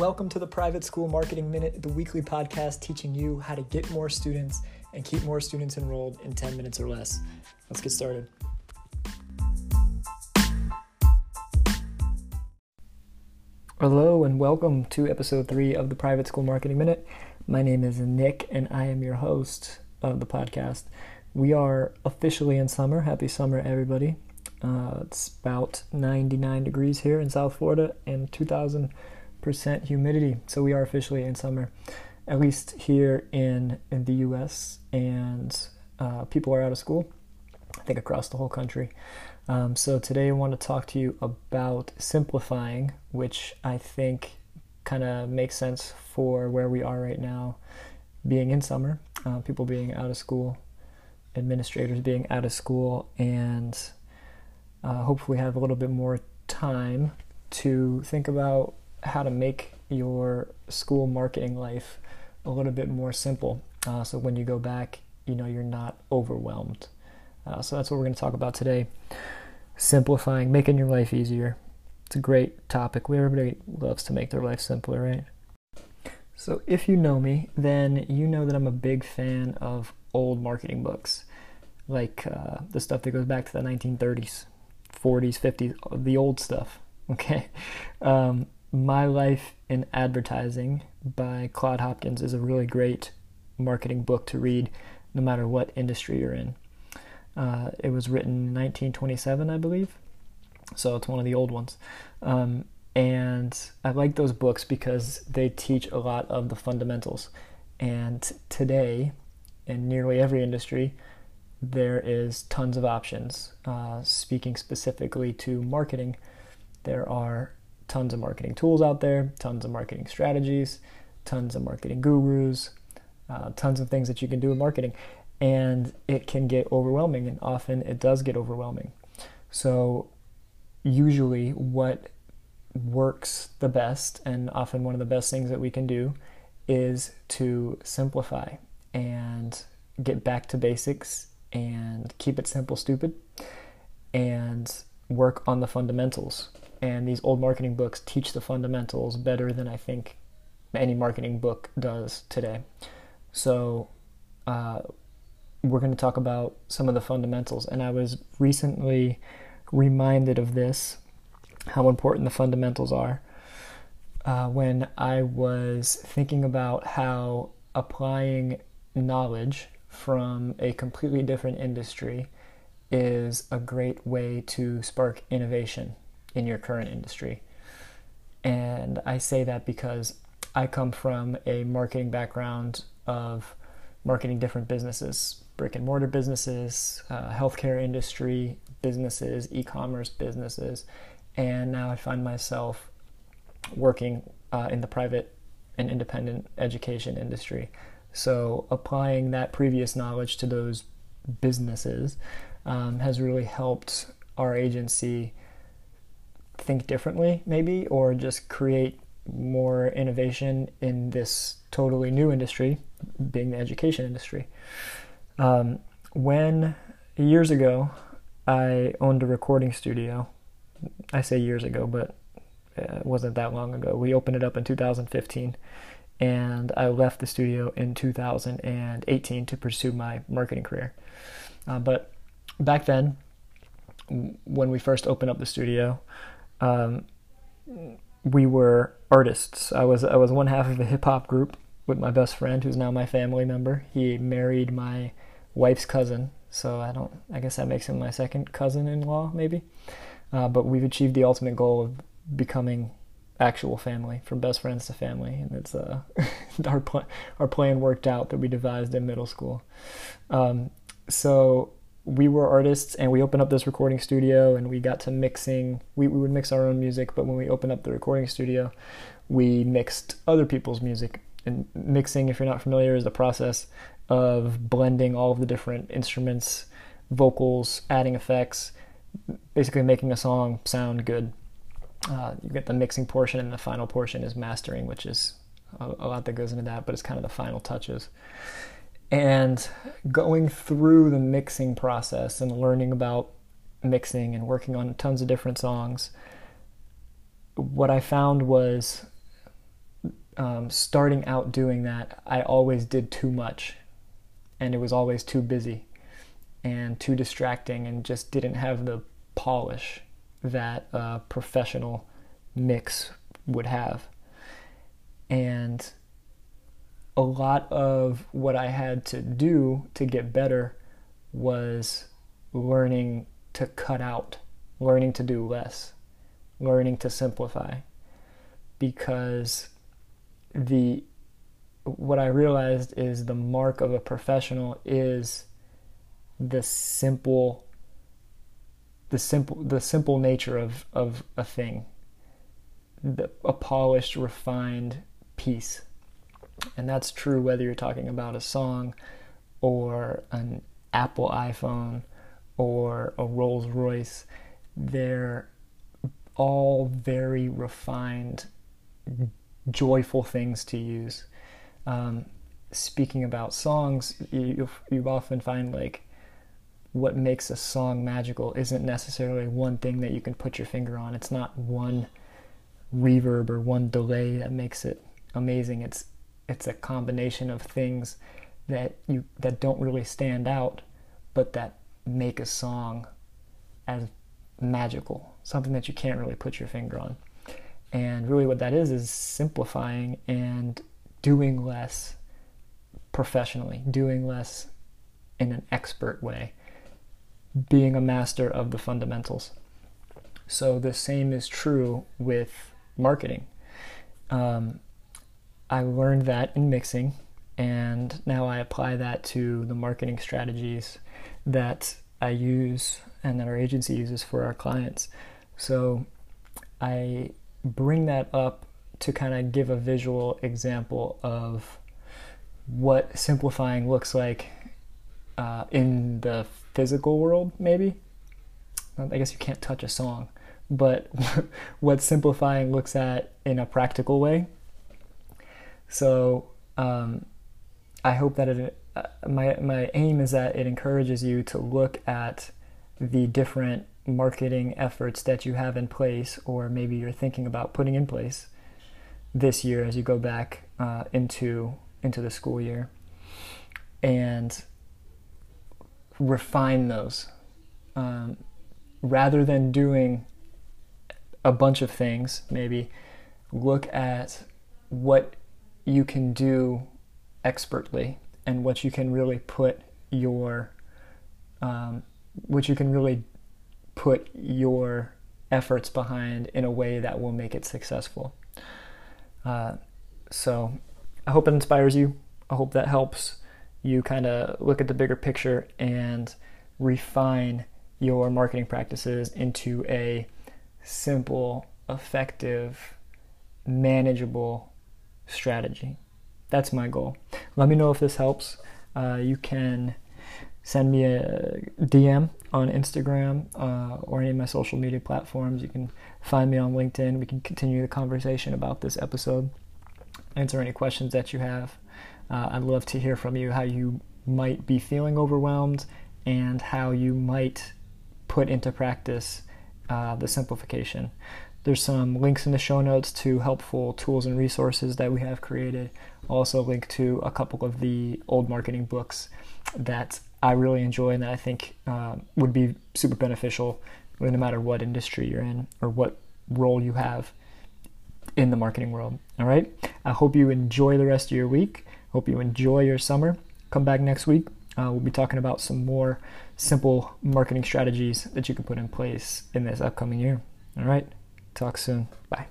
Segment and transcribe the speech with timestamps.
[0.00, 3.90] Welcome to the Private School Marketing Minute, the weekly podcast teaching you how to get
[3.90, 4.62] more students
[4.94, 7.20] and keep more students enrolled in 10 minutes or less.
[7.68, 8.26] Let's get started.
[13.78, 17.06] Hello, and welcome to episode three of the Private School Marketing Minute.
[17.46, 20.84] My name is Nick, and I am your host of the podcast.
[21.34, 23.02] We are officially in summer.
[23.02, 24.16] Happy summer, everybody.
[24.62, 28.88] Uh, it's about 99 degrees here in South Florida and 2000
[29.40, 30.36] percent humidity.
[30.46, 31.70] So we are officially in summer,
[32.26, 34.78] at least here in in the U.S.
[34.92, 35.56] And
[35.98, 37.10] uh, people are out of school.
[37.78, 38.90] I think across the whole country.
[39.48, 44.32] Um, so today I want to talk to you about simplifying, which I think
[44.84, 47.56] kind of makes sense for where we are right now,
[48.26, 50.58] being in summer, uh, people being out of school,
[51.36, 53.78] administrators being out of school, and
[54.82, 57.12] uh, hopefully have a little bit more time
[57.50, 61.98] to think about how to make your school marketing life
[62.44, 63.62] a little bit more simple.
[63.86, 66.88] Uh, so when you go back, you know you're not overwhelmed.
[67.46, 68.86] Uh, so that's what we're going to talk about today.
[69.76, 71.56] Simplifying, making your life easier.
[72.06, 73.04] It's a great topic.
[73.08, 75.24] Everybody loves to make their life simpler, right?
[76.36, 80.42] So if you know me, then you know that I'm a big fan of old
[80.42, 81.24] marketing books,
[81.86, 84.46] like uh, the stuff that goes back to the 1930s,
[84.92, 86.78] 40s, 50s, the old stuff.
[87.10, 87.48] Okay.
[88.00, 93.10] Um, my Life in Advertising by Claude Hopkins is a really great
[93.58, 94.70] marketing book to read
[95.12, 96.54] no matter what industry you're in.
[97.36, 99.88] Uh, it was written in 1927, I believe,
[100.76, 101.78] so it's one of the old ones.
[102.22, 107.30] Um, and I like those books because they teach a lot of the fundamentals.
[107.78, 109.12] And today,
[109.66, 110.94] in nearly every industry,
[111.62, 113.52] there is tons of options.
[113.64, 116.16] Uh, speaking specifically to marketing,
[116.84, 117.52] there are
[117.90, 120.78] tons of marketing tools out there, tons of marketing strategies,
[121.24, 122.70] tons of marketing gurus,
[123.28, 124.94] uh, tons of things that you can do in marketing.
[125.40, 128.92] And it can get overwhelming, and often it does get overwhelming.
[129.50, 130.08] So,
[130.84, 132.10] usually, what
[132.74, 136.14] works the best, and often one of the best things that we can do,
[136.68, 138.56] is to simplify
[138.94, 139.64] and
[140.00, 143.14] get back to basics and keep it simple, stupid,
[144.14, 144.72] and
[145.08, 146.50] work on the fundamentals
[146.82, 150.16] and these old marketing books teach the fundamentals better than I think
[150.74, 152.62] any marketing book does today.
[153.32, 153.88] So,
[154.46, 154.80] uh,
[155.62, 157.66] we're going to talk about some of the fundamentals.
[157.66, 159.20] And I was recently
[159.72, 160.98] reminded of this,
[161.66, 163.20] how important the fundamentals are,
[164.24, 168.60] uh, when I was thinking about how applying
[168.94, 172.26] knowledge from a completely different industry
[172.90, 175.94] is a great way to spark innovation
[176.34, 177.42] in your current industry.
[178.44, 180.14] And I say that because
[180.54, 183.54] I come from a marketing background of
[184.04, 190.84] marketing different businesses, brick and mortar businesses, uh, healthcare industry businesses, e commerce businesses,
[191.36, 192.90] and now I find myself
[193.76, 195.34] working uh, in the private
[195.76, 197.70] and independent education industry.
[198.12, 200.84] So applying that previous knowledge to those
[201.40, 202.16] businesses
[202.66, 205.32] um, has really helped our agency
[206.70, 209.00] think differently, maybe, or just create
[209.32, 212.78] more innovation in this totally new industry,
[213.32, 214.46] being the education industry.
[215.36, 215.80] Um,
[216.12, 216.76] when
[217.16, 217.90] years ago
[218.46, 220.28] I owned a recording studio,
[221.12, 222.14] I say years ago, but
[222.76, 223.96] it wasn't that long ago.
[223.96, 225.56] We opened it up in 2015,
[226.20, 230.94] and I left the studio in 2018 to pursue my marketing career.
[231.66, 232.12] Uh, but
[232.60, 233.16] back then,
[234.44, 235.98] when we first opened up the studio,
[236.60, 237.04] um,
[238.24, 239.72] we were artists.
[239.72, 241.56] I was I was one half of a hip hop group
[241.86, 243.84] with my best friend, who's now my family member.
[243.92, 245.12] He married my
[245.54, 247.12] wife's cousin, so I don't.
[247.32, 249.62] I guess that makes him my second cousin-in-law, maybe.
[250.32, 252.92] Uh, but we've achieved the ultimate goal of becoming
[253.40, 256.00] actual family, from best friends to family, and it's uh,
[256.66, 257.06] our pl-
[257.38, 259.62] our plan worked out that we devised in middle school.
[260.28, 260.70] Um,
[261.08, 261.72] so
[262.04, 265.80] we were artists and we opened up this recording studio and we got to mixing
[265.96, 268.72] we, we would mix our own music but when we opened up the recording studio
[269.30, 271.20] we mixed other people's music.
[271.46, 273.68] And mixing if you're not familiar is the process
[274.10, 276.66] of blending all of the different instruments
[277.10, 278.72] vocals adding effects
[279.54, 281.32] basically making a song sound good.
[282.08, 285.34] Uh, you get the mixing portion and the final portion is mastering which is
[285.78, 288.08] a, a lot that goes into that but it's kind of the final touches
[289.10, 289.68] and
[290.10, 293.30] going through the mixing process and learning about
[293.82, 296.10] mixing and working on tons of different songs,
[297.54, 299.06] what I found was
[300.36, 303.76] um, starting out doing that, I always did too much,
[304.58, 305.86] and it was always too busy
[306.62, 309.02] and too distracting, and just didn't have the
[309.34, 310.02] polish
[310.42, 312.06] that a professional
[312.54, 313.10] mix
[313.46, 314.06] would have.
[315.28, 315.90] And
[317.16, 320.76] a lot of what I had to do to get better
[321.32, 322.06] was
[322.52, 324.38] learning to cut out,
[324.78, 325.92] learning to do less,
[326.58, 327.78] learning to simplify.
[328.78, 329.68] Because
[330.54, 331.04] the
[331.84, 335.44] what I realized is the mark of a professional is
[336.38, 337.66] the simple
[339.10, 341.84] the simple the simple nature of, of a thing.
[343.02, 345.02] The, a polished, refined
[345.36, 345.82] piece.
[346.76, 348.94] And that's true whether you're talking about a song
[349.60, 350.62] or an
[350.92, 352.02] Apple iPhone
[352.56, 354.26] or a Rolls Royce.
[354.76, 355.48] They're
[356.36, 358.46] all very refined,
[359.70, 361.24] joyful things to use.
[361.86, 362.26] Um,
[362.72, 366.02] speaking about songs, you you often find like
[366.92, 370.98] what makes a song magical isn't necessarily one thing that you can put your finger
[370.98, 371.14] on.
[371.14, 372.06] It's not one
[372.94, 375.02] reverb or one delay that makes it
[375.34, 375.82] amazing.
[375.82, 376.04] It's
[376.50, 378.16] it's a combination of things
[378.68, 380.82] that you that don't really stand out,
[381.32, 383.06] but that make a song
[383.86, 384.08] as
[384.60, 387.16] magical, something that you can't really put your finger on.
[387.92, 390.82] And really, what that is is simplifying and
[391.22, 392.16] doing less
[393.12, 394.68] professionally, doing less
[395.38, 396.52] in an expert way,
[397.68, 399.52] being a master of the fundamentals.
[400.48, 403.46] So, the same is true with marketing.
[404.30, 404.80] Um,
[405.70, 407.14] I learned that in mixing,
[407.56, 410.98] and now I apply that to the marketing strategies
[411.46, 415.08] that I use and that our agency uses for our clients.
[415.56, 416.06] So
[416.80, 417.30] I
[417.64, 418.66] bring that up
[419.00, 421.78] to kind of give a visual example of
[422.66, 424.46] what simplifying looks like
[425.38, 427.94] uh, in the physical world, maybe.
[428.98, 430.28] I guess you can't touch a song,
[430.68, 431.08] but
[431.80, 434.46] what simplifying looks at in a practical way.
[435.90, 436.48] So
[436.78, 437.26] um,
[438.02, 442.00] I hope that it, uh, my my aim is that it encourages you to look
[442.06, 442.52] at
[443.00, 447.94] the different marketing efforts that you have in place, or maybe you're thinking about putting
[447.94, 448.46] in place
[449.34, 452.88] this year as you go back uh, into into the school year,
[454.02, 454.64] and
[456.18, 457.28] refine those
[457.96, 458.36] um,
[459.02, 460.24] rather than doing
[461.44, 462.42] a bunch of things.
[462.48, 462.90] Maybe
[463.52, 464.44] look at
[464.88, 465.34] what
[465.90, 466.82] you can do
[467.44, 470.70] expertly and what you can really put your
[471.62, 472.02] um,
[472.46, 473.22] what you can really
[473.94, 475.12] put your
[475.50, 478.34] efforts behind in a way that will make it successful.
[479.44, 479.76] Uh,
[480.30, 480.78] so
[481.26, 482.16] I hope it inspires you.
[482.48, 483.36] I hope that helps
[483.82, 486.34] you kind of look at the bigger picture and
[486.78, 487.64] refine
[487.98, 490.26] your marketing practices into a
[490.82, 492.94] simple, effective,
[493.66, 494.69] manageable
[495.30, 495.96] strategy.
[496.50, 497.16] That's my goal.
[497.56, 498.56] Let me know if this helps.
[498.94, 499.94] Uh, you can
[500.62, 505.62] send me a DM on Instagram uh, or any of my social media platforms.
[505.62, 507.18] You can find me on LinkedIn.
[507.18, 509.50] We can continue the conversation about this episode,
[510.36, 511.78] answer any questions that you have.
[512.28, 515.86] Uh, I'd love to hear from you how you might be feeling overwhelmed
[516.26, 517.72] and how you might
[518.28, 519.42] put into practice
[519.88, 521.10] uh, the simplification.
[521.64, 525.40] There's some links in the show notes to helpful tools and resources that we have
[525.40, 525.90] created.
[526.28, 529.28] I'll Also, link to a couple of the old marketing books
[529.76, 533.80] that I really enjoy and that I think uh, would be super beneficial
[534.20, 537.32] no matter what industry you're in or what role you have
[538.36, 539.18] in the marketing world.
[539.38, 539.70] All right.
[540.04, 541.86] I hope you enjoy the rest of your week.
[542.12, 543.36] Hope you enjoy your summer.
[543.70, 544.46] Come back next week.
[544.78, 546.20] Uh, we'll be talking about some more
[546.56, 550.40] simple marketing strategies that you can put in place in this upcoming year.
[550.78, 551.06] All right.
[551.60, 552.08] Talk soon.
[552.30, 552.46] Bye.